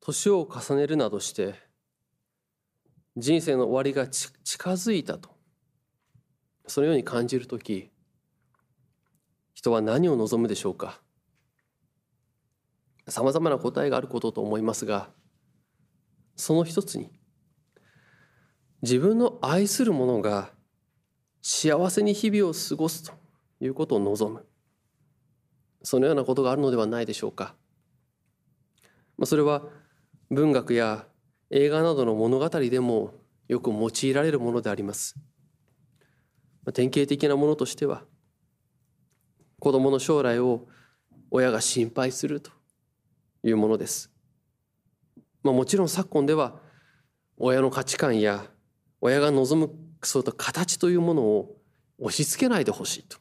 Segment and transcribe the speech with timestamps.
[0.00, 1.54] 年を重ねるなどして
[3.16, 4.32] 人生の終わりが近
[4.70, 5.30] づいたと。
[6.66, 7.90] そのように感じる時
[9.52, 11.00] 人は何を望むでしょうか。
[13.08, 15.10] さまざまな答えがあることと思いますが
[16.36, 17.10] その一つに
[18.82, 20.52] 自分の愛する者が
[21.42, 23.12] 幸せに日々を過ごすと
[23.60, 24.46] いうことを望む。
[25.82, 27.54] そのようなことがあるのではないでしょうか。
[29.24, 29.64] それは
[30.30, 31.06] 文学や
[31.50, 33.14] 映画などの物語でも
[33.48, 35.16] よく用いられるものであります。
[36.72, 38.04] 典型的なものとしては
[39.58, 40.68] 子供の将来を
[41.32, 42.52] 親が心配すると
[43.42, 44.12] いうものです。
[45.42, 46.60] まあ、もちろん昨今では
[47.36, 48.46] 親の価値観や
[49.00, 51.56] 親が望むそういった形というものを
[51.98, 53.18] 押し付けないでほしいと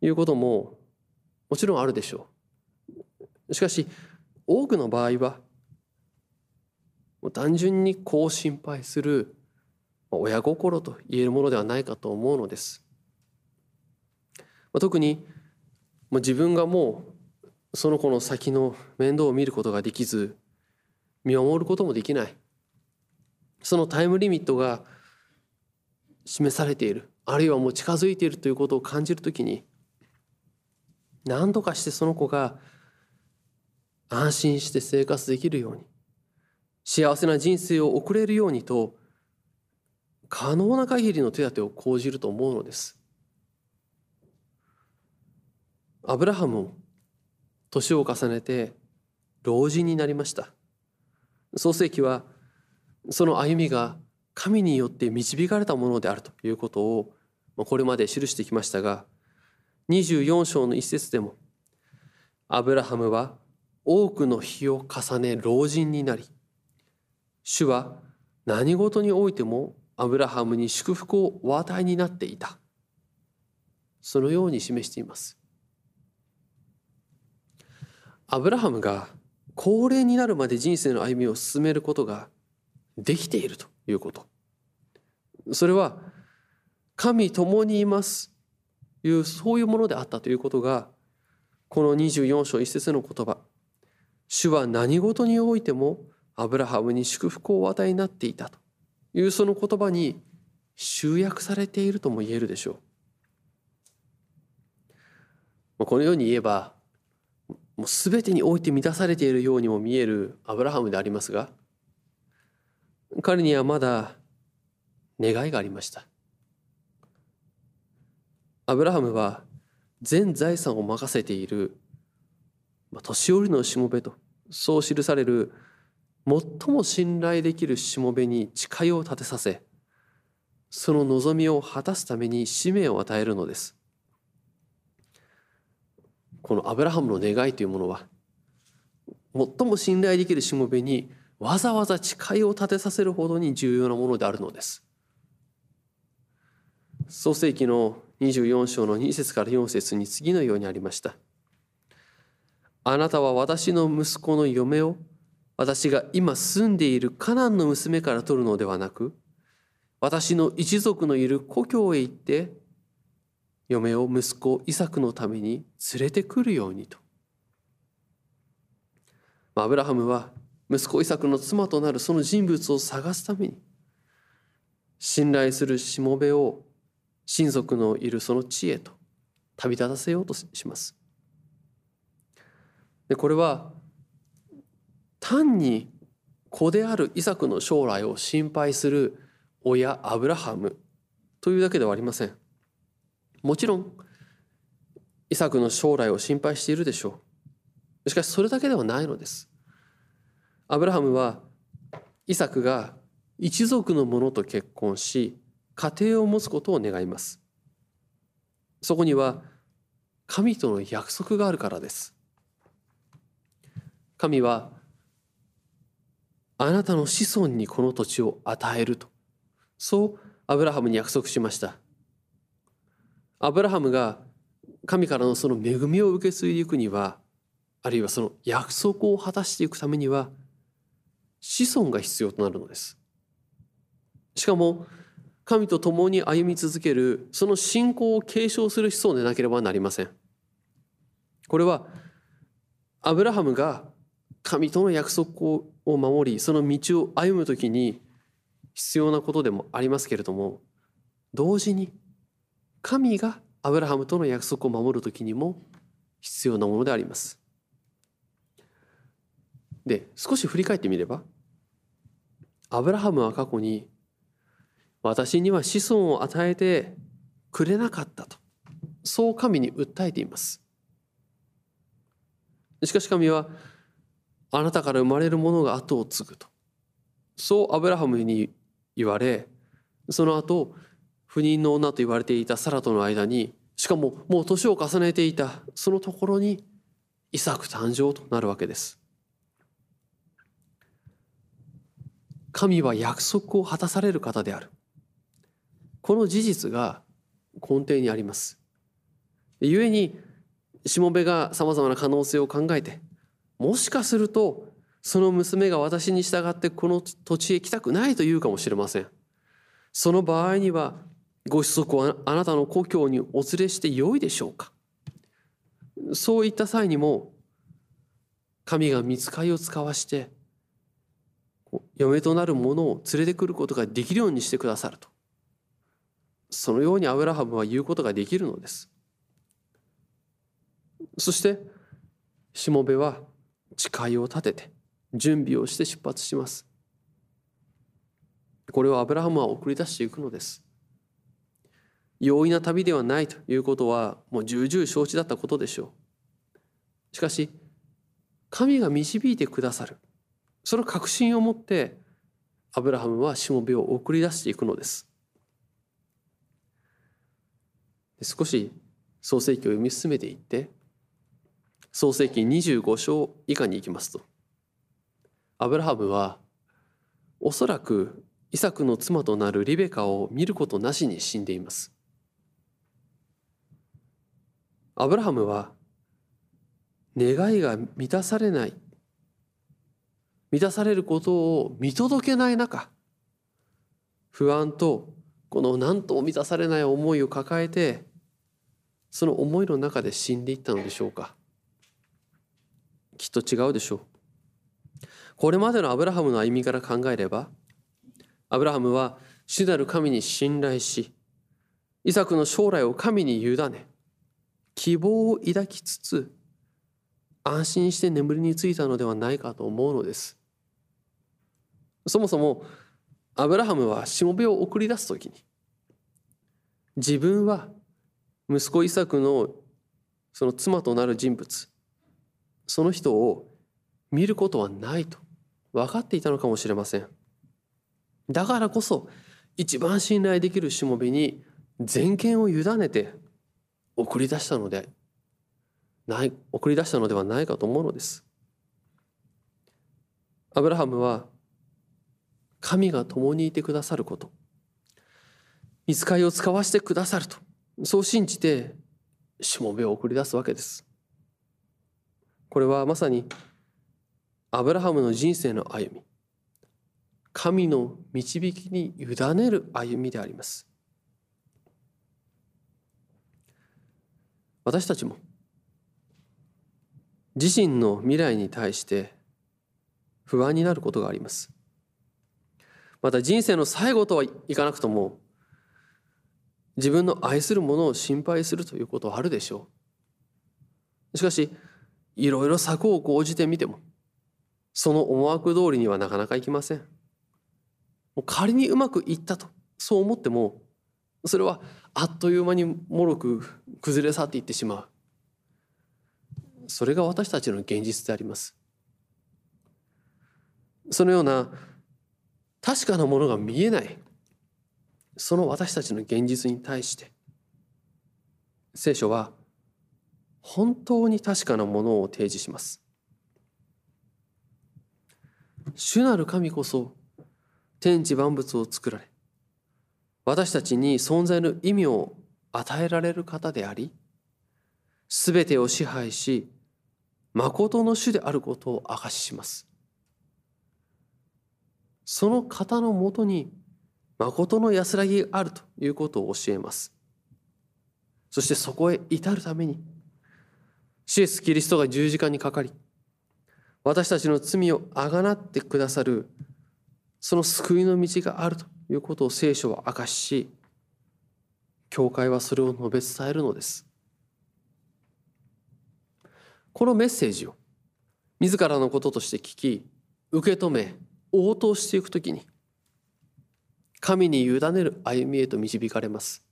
[0.00, 0.78] いうことも
[1.48, 2.26] もちろんあるでしょ
[3.48, 3.54] う。
[3.54, 3.86] しかし
[4.48, 5.38] 多くの場合は
[7.32, 9.34] 単純に子を心配する
[10.10, 12.84] 親心と言えるものではないかと思うのです。
[14.78, 15.26] 特に
[16.10, 17.04] 自分がも
[17.72, 20.36] うその子の先の面倒を見ることができず
[21.24, 22.34] 見守ることもできない
[23.62, 24.84] そのタイムリミットが
[26.24, 29.64] 示されているあるいはもう近づいているということを感じるときに
[31.24, 32.56] 何とかしてその子が
[34.08, 35.86] 安心して生活できるように
[36.90, 38.94] 幸せな人生を送れるようにと
[40.30, 42.98] 可能な限りの手当を講じると思うのです。
[46.02, 46.76] アブラハムも
[47.68, 48.72] 年を重ねて
[49.42, 50.48] 老人になりました。
[51.58, 52.24] 創世記は
[53.10, 53.98] その歩みが
[54.32, 57.12] 神によって導かれたものであるということを
[57.54, 59.04] これまで記してきましたが
[59.90, 61.34] 24章の一節でも
[62.48, 63.36] アブラハムは
[63.84, 66.24] 多くの日を重ね老人になり
[67.50, 67.96] 主は
[68.44, 72.58] 何事においてもアブラハムに祝福をお与えになっていた。
[74.02, 75.38] そのように示しています。
[78.26, 79.08] アブラハムが
[79.54, 82.28] 高齢になるまで人生の歩みを進めることが
[82.98, 84.26] できているということ。
[85.52, 85.96] それは
[86.96, 88.30] 神共にいます
[89.00, 90.88] というそういうものであったということが
[91.68, 93.38] この24章一節の言葉。
[94.28, 96.00] 主は何事においても
[96.40, 98.58] アブラハムに祝福をお与えになっていたと
[99.12, 100.22] いうその言葉に
[100.76, 102.78] 集約されているとも言えるでしょ
[105.80, 105.84] う。
[105.84, 106.74] このように言えば
[107.76, 111.48] もう全てにおいて満たされているようにも見えるアブラハムでありますが
[113.22, 114.14] 彼にはまだ
[115.20, 116.06] 願いがありました。
[118.66, 119.42] アブラハムは
[120.02, 121.80] 全財産を任せている
[123.02, 124.14] 年寄りのしもべと
[124.50, 125.52] そう記される
[126.26, 129.62] 最も信頼できるしもべに誓いを立てさせ
[130.70, 133.76] その望みを果たすために使命を与えるのです
[136.42, 138.06] このアブラハムの願いというものは
[139.34, 144.82] 最も信頼できるしもべにわざわざ誓いを立てさせるほどに重要なものであるのです
[147.08, 151.16] 創世記の24章の2節から4節に次のようにありました。
[152.84, 154.96] あなたは私の息子の嫁を
[155.58, 159.14] 私が今住んでいるカナンの娘から取るのではなく
[160.00, 162.52] 私の一族のいる故郷へ行って
[163.68, 166.98] 嫁を息子イサクのために連れてくるようにと。
[169.56, 170.30] アブラハムは
[170.70, 173.58] 息子イサクの妻となるその人物を探すために
[175.00, 176.64] 信頼するしもべを
[177.26, 178.92] 親族のいるその地へと
[179.56, 180.96] 旅立たせようとします。
[183.08, 183.72] でこれは
[185.20, 185.90] 単に
[186.50, 189.18] 子であるイサクの将来を心配する
[189.62, 190.76] 親アブラハム
[191.40, 192.32] というだけではありません。
[193.42, 193.92] もちろん
[195.30, 197.20] イサクの将来を心配しているでしょ
[198.04, 198.10] う。
[198.10, 199.50] しかしそれだけではないのです。
[200.68, 201.40] アブラハムは
[202.26, 202.94] イサクが
[203.38, 205.38] 一族の者と結婚し
[205.74, 207.40] 家庭を持つことを願います。
[208.80, 209.42] そこには
[210.26, 212.14] 神との約束があるからです。
[214.16, 214.77] 神は
[216.58, 219.08] あなたの子孫にこの土地を与えると。
[219.78, 220.18] そう
[220.48, 221.76] アブラハムに約束しました。
[223.38, 224.18] アブラハムが
[224.84, 227.18] 神からのその恵みを受け継いでいくには
[227.82, 230.30] あるいはその約束を果たしていくためには
[231.40, 232.98] 子孫が必要となるのです。
[234.34, 234.86] しかも
[235.44, 240.08] 神と共に歩み続けるその信仰を継承する子孫でなければなりません。
[241.46, 241.86] これは
[243.00, 243.84] アブラハムが
[244.48, 248.00] 神との約束を守りその道を歩む時に
[248.72, 250.62] 必要なことでもありますけれども
[251.34, 251.92] 同時に
[252.80, 255.60] 神がアブラハムとの約束を守る時にも
[256.22, 257.38] 必要なものであります。
[259.84, 261.22] で少し振り返ってみれば
[262.70, 263.86] アブラハムは過去に
[265.02, 266.94] 私には子孫を与えて
[267.50, 268.38] くれなかったと
[269.04, 270.62] そう神に訴えています
[272.82, 273.48] しかし神は
[274.50, 276.46] あなたから生まれるものが後を継ぐと。
[277.36, 278.52] そうアブラハムに
[278.96, 279.46] 言われ
[280.10, 280.74] その後
[281.26, 286.64] 不妊の女と言われていたサラとの間にしかももう年を重ねていたそのところに
[287.30, 288.98] イサク誕生となるわけです。
[292.50, 294.70] 神は約束を果たされる方である。
[296.00, 297.02] この事実が
[297.54, 298.58] 根底にあります。
[299.60, 300.18] 故に
[300.86, 303.00] しもべがさまざまな可能性を考えて
[303.58, 304.68] もしかすると
[305.02, 309.06] その娘が私に従ってこの土地へ来たくないと言うかもしれません。
[309.92, 310.96] その場合には
[311.48, 314.72] ご子息をあなたの故郷にお連れしてよいでしょうか。
[316.12, 317.32] そういった際にも
[318.64, 320.30] 神が見つかりを使わして
[321.96, 325.08] 嫁となる者を連れてくることができるようにしてくださると。
[326.50, 328.90] そのようにアブラハムは言うことができるのです。
[331.18, 331.58] そして
[332.52, 333.20] しもべは
[333.76, 334.70] 誓いを立てて
[335.14, 336.66] 準備をして出発します。
[338.72, 340.62] これをアブラハムは送り出していくのです。
[342.20, 345.92] 容易な旅ではないということはもう重々承知だったことでしょ
[347.12, 347.16] う。
[347.16, 347.50] しかし
[348.50, 349.96] 神が導いてくださる。
[350.64, 351.98] その確信を持って
[352.72, 355.08] アブラハムはしもべを送り出していくのです。
[358.22, 358.72] 少し
[359.20, 360.70] 創世記を読み進めていって
[362.00, 364.20] 創世記25章以下に行きますと。
[365.58, 366.38] アブラハムは
[367.40, 371.92] おそらくイサクの妻となるリベカを見ることなしに死んでいます。
[374.94, 375.72] アブラハムは
[377.16, 378.74] 願いが満たされない。
[380.52, 382.88] 満たされることを見届けない中
[384.30, 385.14] 不安と
[385.48, 388.04] この何とも満たされない思いを抱えて
[389.10, 391.37] その思いの中で死んでいったのでしょうか。
[393.18, 394.00] きっと違うでしょう。
[395.36, 397.48] これまでのアブラハムの歩みから考えれば
[398.48, 401.12] アブラハムは主なる神に信頼し
[402.04, 403.86] イサクの将来を神に委ね
[404.74, 406.32] 希望を抱きつつ
[407.44, 410.36] 安心して眠りについたのではないかと思うのです。
[412.06, 412.64] そもそも
[413.36, 415.44] アブラハムはしもべを送り出す時に
[416.96, 417.68] 自分は
[418.50, 419.50] 息子イサクの
[420.32, 421.68] その妻となる人物
[422.68, 423.50] その人を
[424.12, 425.18] 見ることはないと。
[425.72, 427.06] 分かっていたのかもしれません。
[428.30, 429.08] だからこそ
[429.56, 431.42] 一番信頼できるしもべに
[431.80, 433.12] 全権を委ねて
[433.96, 434.88] 送り出したので
[436.06, 438.24] ない送り出したのではないかと思うのです。
[440.54, 441.26] アブラハムは
[442.60, 444.30] 神が共にいてくださること。
[445.86, 447.36] 見つかりを使わせてくださると。
[447.84, 448.74] そう信じて
[449.40, 450.87] しもべを送り出すわけです。
[452.48, 453.24] これはまさに
[454.50, 456.02] アブラハムの人生の歩み。
[457.32, 460.66] 神の導きに委ねる歩みであります。
[464.64, 465.16] 私たちも
[467.36, 469.14] 自身の未来に対して
[470.24, 471.50] 不安になることがあります。
[473.00, 475.20] また人生の最後とはいかなくとも
[476.76, 479.68] 自分の愛するものを心配するということはあるでしょ
[481.14, 481.18] う。
[481.18, 481.50] しかし
[482.18, 483.78] いろいろ策を講じてみても
[484.74, 486.78] その思惑通りにはなかなかいきません。
[486.78, 486.84] も
[488.18, 489.46] う仮にうまくいったと
[489.78, 490.60] そう思っても
[491.24, 491.60] それは
[491.94, 493.48] あっという間にもろく
[493.80, 494.88] 崩れ去っていってしまう。
[496.66, 498.56] それが私たちの現実であります。
[500.90, 501.50] そのような
[502.60, 503.96] 確かなものが見えない
[505.16, 507.12] その私たちの現実に対して
[508.74, 509.32] 聖書は
[510.40, 512.82] 本当に確かなものを提示します。
[515.74, 516.94] 主なる神こそ
[517.80, 519.08] 天地万物を作られ
[520.24, 522.16] 私たちに存在の意味を
[522.52, 523.92] 与えられる方であり
[525.08, 526.50] 全てを支配し
[527.32, 529.68] 誠の主であることを証しします。
[532.04, 533.52] その方のもとに
[534.18, 536.92] 誠の安らぎがあるということを教えます。
[538.30, 539.80] そしてそこへ至るために
[541.10, 542.70] シエス・キリストが十字架にかかり
[543.82, 546.28] 私たちの罪をあがなってくださる
[547.18, 550.50] その救いの道があるということを聖書は明かしし
[551.88, 553.86] 教会はそれを述べ伝えるのです。
[556.74, 557.56] このメッセージを
[558.38, 559.86] 自らのこととして聞き
[560.30, 560.94] 受け止め
[561.32, 562.46] 応答していくときに
[564.00, 566.44] 神に委ねる歩みへと導かれます。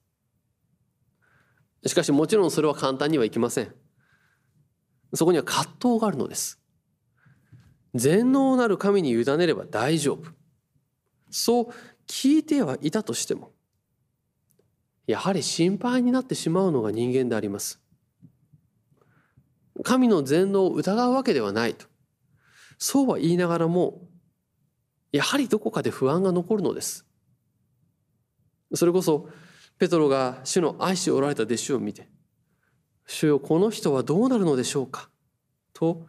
[1.85, 3.86] しかしもちろんそれは簡単にはいきません。
[5.17, 6.61] そこには葛藤があるのです。
[7.95, 10.31] 全能なる神に委ねれば大丈夫。
[11.31, 11.67] そう
[12.07, 13.53] 聞いてはいたとしても
[15.07, 17.81] やはり心配になってしまうのが人間であります。
[19.83, 21.87] 神の全能を疑うわけではないと
[22.79, 24.09] そうは言いながらも
[25.13, 27.07] やはりどこかで不安が残るのです。
[28.75, 29.29] それこそ
[29.79, 32.09] ペトロが主の愛しておられた弟子を見て
[33.07, 35.11] 「主よこの人はどうなるのでしょうか?」
[35.73, 36.07] と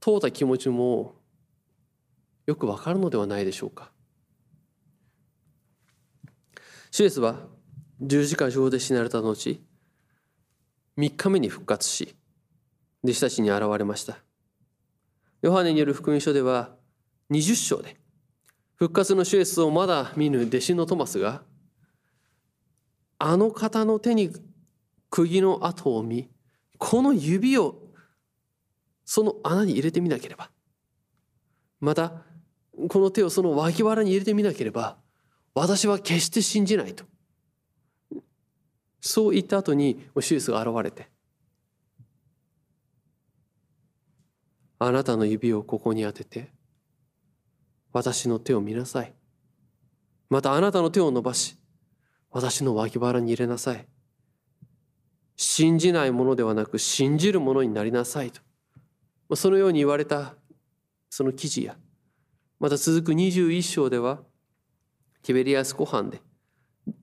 [0.00, 1.14] 問うた気持ちも
[2.46, 3.92] よくわかるのではないでしょうか？
[6.90, 7.48] シュエスは
[8.00, 9.60] 十字架上で死なれた後3
[11.16, 12.16] 日目に復活し
[13.02, 14.18] 弟子たちに現れました
[15.40, 16.76] ヨハネによる福音書では
[17.30, 17.96] 20章で
[18.74, 21.42] 復活のシュエスをまだ見ぬ弟子のトマスが
[23.18, 24.30] あの方の手に
[25.12, 26.30] 釘の跡を見
[26.78, 27.82] この指を
[29.04, 30.50] その穴に入れてみなければ。
[31.80, 32.22] また
[32.88, 34.96] この手をその脇腹に入れてみなければ
[35.54, 37.04] 私は決して信じないと。
[39.00, 41.10] そう言った後にシュエスが現れて
[44.78, 46.50] あなたの指をここに当てて
[47.92, 49.12] 私の手を見なさい。
[50.30, 51.58] またあなたの手を伸ばし
[52.30, 53.86] 私の脇腹に入れなさい。
[55.42, 58.40] 信じないものではなく信じるものになりなさいと。
[59.34, 60.36] そのように言われた
[61.10, 61.76] その記事や
[62.60, 64.20] また続く21章では
[65.22, 66.20] ティベリアス湖畔で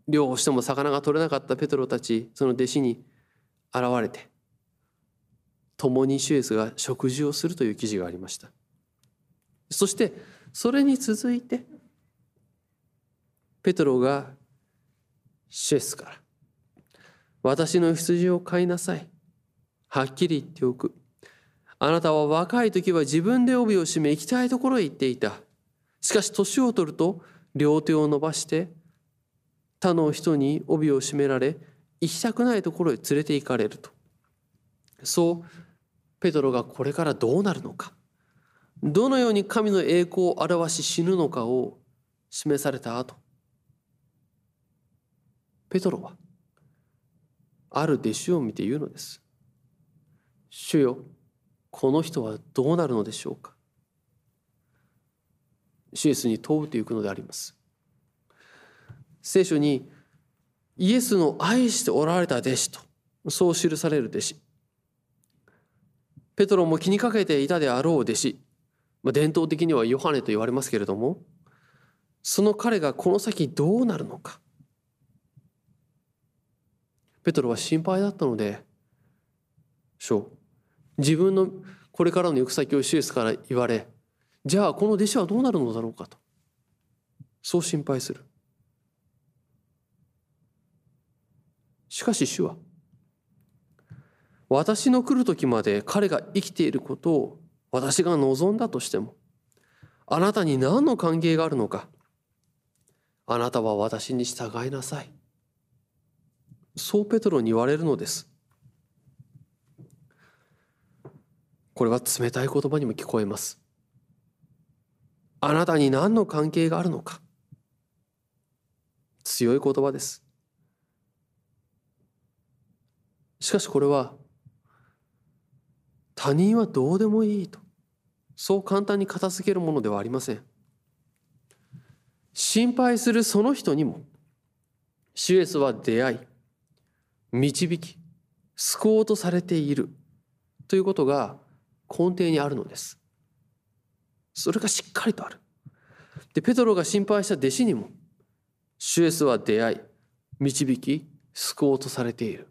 [0.08, 3.04] 漁をしても魚が取れなかったペトロたちその弟子に
[3.74, 4.30] 現れて
[5.76, 8.50] 共にシュエスが食事をするという記事がありました。
[9.70, 10.14] そして
[10.54, 11.66] それに続いて
[13.64, 14.28] ペトロが
[15.50, 16.22] シュエスから
[17.42, 19.08] 「私の羊を飼いなさい」
[19.88, 20.94] はっきり言っておく。
[21.80, 25.40] あなたは若い時は自分で帯を締め行きたいところへ行っていた。
[26.02, 27.24] しかし年を取ると
[27.56, 28.70] 両手を伸ばして
[29.80, 31.58] 他の人に帯を締められ
[32.02, 33.90] 行きたくないところへ連れて行かれると。
[35.04, 35.46] そう
[36.20, 37.94] ペトロがこれからどうなるのか。
[38.84, 41.80] どのように神の栄光を表し死ぬのかを
[42.30, 43.16] 示された後
[45.70, 46.14] ペトロは
[47.72, 49.22] ある弟子を見て言うのです。
[50.50, 50.98] 主よ
[51.70, 53.54] この人はどうなるのでしょうか。
[55.94, 57.56] シエスに問うというのであります。
[59.22, 59.90] 聖書に
[60.78, 62.80] イエスの愛しておられた弟子と
[63.30, 64.42] そう記される弟子。
[66.36, 68.40] ペトロも気にかけていたであろう弟子。
[69.04, 71.22] ま伝統的にはヨハネと言われますけれども
[72.22, 74.40] その彼がこの先どうなるのか。
[77.30, 78.60] ペトロは心配だったので
[80.00, 80.38] しょう
[80.98, 81.48] 自分の
[81.92, 83.88] これからの行く先をシエスから言われ
[84.46, 86.18] じゃあこの弟子はどうなるのだろうかと
[87.44, 88.26] そう心配する。
[91.88, 92.56] しかし主は
[94.50, 97.40] 私の来る時まで彼が生きていることを
[97.72, 99.14] 私が望んだとしても
[100.08, 101.90] あなたに何の関係があるのか
[103.28, 105.19] あなたは私に従いなさい。
[106.80, 108.28] そうペトロに言われるのです。
[111.74, 113.60] これは冷たい言葉にも聞こえます。
[115.42, 117.22] あなたに何の関係があるのか。
[119.24, 120.24] 強い言葉です。
[123.40, 124.14] しかしこれは
[126.16, 127.60] 他人はどうでもいいと
[128.36, 130.44] そう簡単に片付けるものではありません。
[132.34, 134.02] 心配するその人にも
[135.16, 136.20] シュエスは出会い
[137.32, 137.98] 導き
[138.56, 139.90] 救おうとされている。
[140.68, 141.38] ということが
[141.90, 143.00] 根底にあるのです。
[144.34, 145.40] それがしっかりとある。
[146.34, 147.90] でペトロが心配した弟子にも
[148.78, 149.80] シュエスは出会い
[150.40, 152.48] 導き救おうとされている。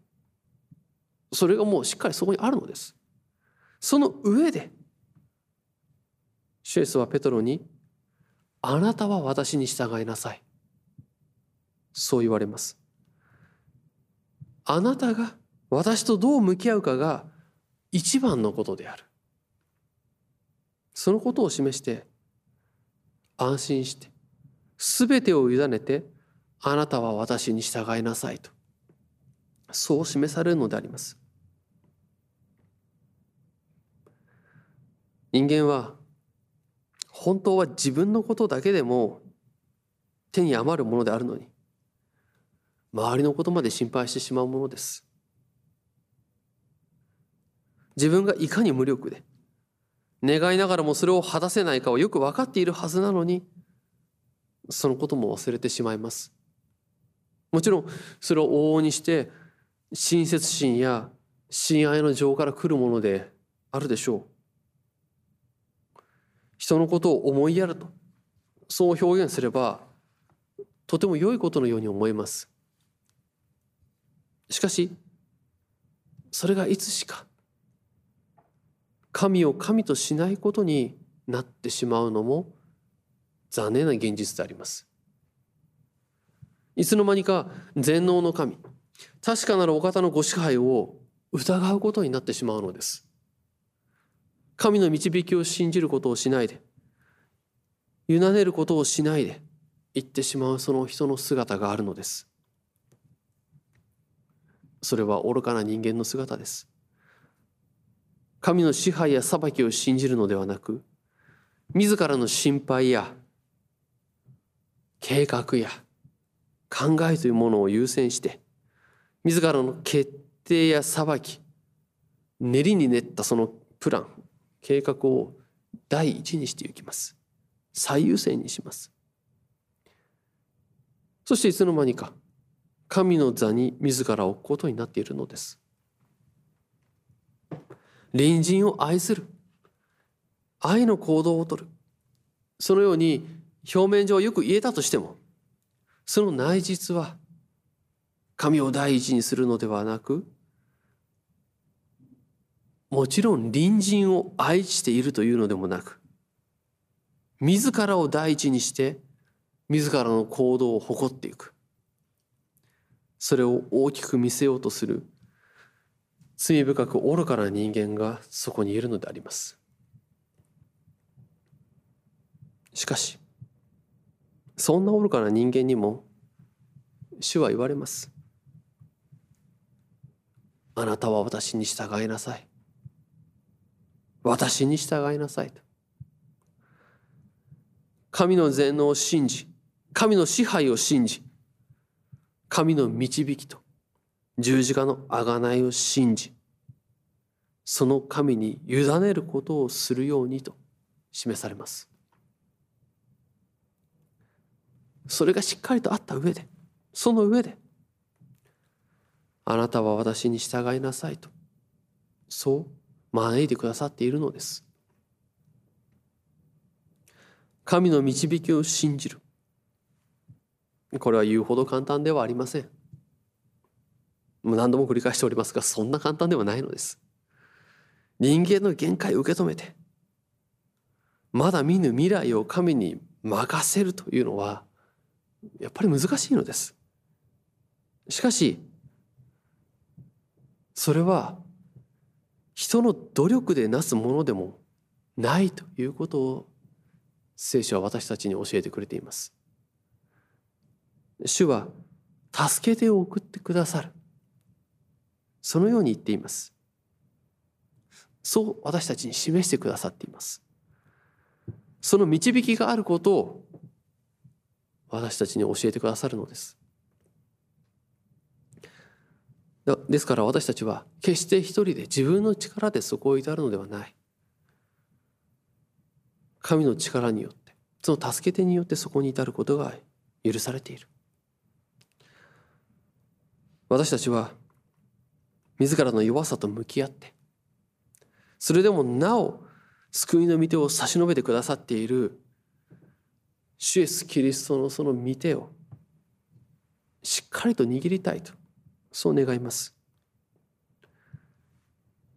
[1.33, 2.97] それがもうしっかりそこにあるのです。
[3.81, 4.71] その上で
[6.63, 7.67] シュエスはペトロに
[8.61, 10.43] 「あなたは私に従いなさい」
[11.93, 12.78] そう言われます。
[14.71, 15.35] あなたが
[15.71, 17.25] 私とどう向き合うかが
[17.91, 19.03] 一番のことである。
[20.93, 22.07] そのことを示して
[23.39, 24.09] 安心して
[24.77, 26.05] 全てを委ねて
[26.61, 28.51] あなたは私に従いなさいと。
[29.73, 31.17] そう示されるのであります。
[35.33, 35.95] 人間は
[37.11, 39.23] 本当は自分のことだけでも
[40.31, 41.49] 手に余るものであるのに
[42.93, 45.05] 周りのことまで心配してしまうものです。
[47.97, 49.25] 自分がいかに無力で
[50.23, 53.45] 願いながらもそれを果たせないかをよく分かっているはずなのに
[54.71, 56.33] そのことも忘れてしまいます。
[57.51, 57.87] もちろん
[58.21, 59.31] それを往々にして
[59.93, 61.11] 親切心や
[61.51, 63.33] 親愛の情から来るもので
[63.73, 64.29] あるでしょ
[65.97, 66.01] う。
[66.57, 67.89] 人のことを思いやると
[68.69, 69.81] そう表現すれば
[70.87, 72.49] とても良いことのように思えます。
[74.51, 74.91] しかし
[76.31, 77.25] それがいつしか
[79.13, 82.53] 神を神としないことになってしまうのも
[83.51, 84.87] 残念な現実であります。
[86.77, 88.57] いつの間にか全能の神
[89.23, 90.95] 確かなるお方のご支配を
[91.33, 93.07] 疑うことになってしまうのです。
[94.57, 96.61] 神の導きを信じることをしないで
[98.09, 99.41] 委ねることをしないで
[99.95, 102.29] 言ってしまうその人の姿があるのです。
[104.89, 106.67] それは愚かな人間の姿です。
[108.41, 110.83] 神の支配や裁きを信じるのではなく
[111.75, 113.13] 自らの心配や
[114.99, 115.69] 計画や
[116.71, 118.41] 考えというものを優先して
[119.25, 120.11] 自らの決
[120.45, 121.43] 定や裁き
[122.41, 124.07] 練りに練ったそのプラン
[124.63, 125.35] 計画を
[125.91, 127.15] 第一にしていきます。
[127.75, 128.91] 最優先にします。
[131.27, 132.15] そしていつの間にか
[132.89, 135.61] 神の座に自ら置くことになっているのです。
[138.13, 139.27] 隣人を愛する。
[140.61, 141.69] 愛の行動をとる。
[142.59, 143.25] そのように
[143.75, 145.17] 表面上よく言えたとしても
[146.07, 147.17] その内実は
[148.37, 150.27] 神を第一にするのではなく
[152.91, 156.01] もちろん隣人を愛しているというのでもなく
[157.41, 158.99] 自らを第一にして
[159.69, 161.55] 自らの行動を誇っていく。
[163.19, 165.07] それを大きく見せようとする
[166.37, 169.59] 罪深く愚かな人間がそこにいるのであります。
[172.73, 173.19] しかし
[174.57, 176.05] そんな愚かな人間にも
[177.21, 178.13] 主は言われます。
[180.77, 182.47] あなたは私に従いなさい。
[184.23, 185.61] 私に従いなさいと。
[188.13, 189.49] 神の全能を信じ
[189.93, 191.28] 神の支配を信じ
[192.49, 193.59] 神の導きと
[194.39, 196.35] 十字架の贖いを信じ
[197.65, 200.57] その神に委ねることをするようにと
[201.13, 201.91] 示されます。
[205.07, 206.47] それがしっかりとあった上で
[206.93, 207.57] その上で
[209.45, 211.31] あなたは私に従いなさいと
[212.29, 214.65] そう招いてくださっているのです。
[217.65, 219.21] 神の導きを信じる
[220.99, 222.69] これは言うほど簡単ではありません。
[224.43, 226.99] もう何度も繰り返しておりますがそんな簡単ではないのです。
[228.19, 229.77] 人間の限界を受け止めて
[231.33, 234.65] まだ見ぬ未来を神に任せるというのは
[235.61, 236.75] やっぱり難しいのです。
[238.09, 238.59] しかし
[240.75, 241.39] それは
[242.55, 244.59] 人の努力でなすものでも
[245.17, 246.49] ないということを
[247.37, 249.38] 聖書は私たちに教えてくれています。
[251.25, 251.69] 主は
[252.33, 253.93] 助け手を送ってくださる。
[255.43, 256.53] そのように言っています。
[258.23, 260.43] そう私たちに示してくださっています。
[261.81, 263.45] その導きがあることを
[264.91, 266.59] 私たちに教えてくださるのです。
[269.89, 273.95] ですから私たちは決して一人で自分の力でそこを至るのではない。
[276.41, 279.75] 神の力によってその助け手によってそこに至ることが
[280.25, 280.89] 許されている。
[283.69, 284.33] 私たちは
[285.59, 287.15] 自らの弱さと向き合って
[288.39, 289.43] それでもなお
[289.91, 292.21] 救いの御手を差し伸べてくださっている
[293.59, 295.51] 主イエス・キリストのその御手を
[297.03, 298.33] しっかりと握りたいと
[298.93, 299.75] そう願います。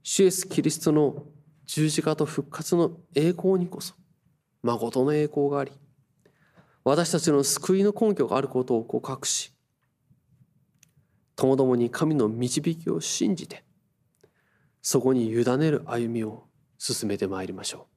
[0.04, 1.26] 主イエス・キリストの
[1.66, 3.94] 十字架と復活の栄光にこそ
[4.62, 5.72] 誠の栄光があり
[6.84, 9.54] 私たちの救いの根拠があることを告白し
[11.42, 13.64] ともどもに神の導きを信じて
[14.84, 16.44] そこに委ねる歩みを
[16.78, 17.91] 進めてまいりましょう。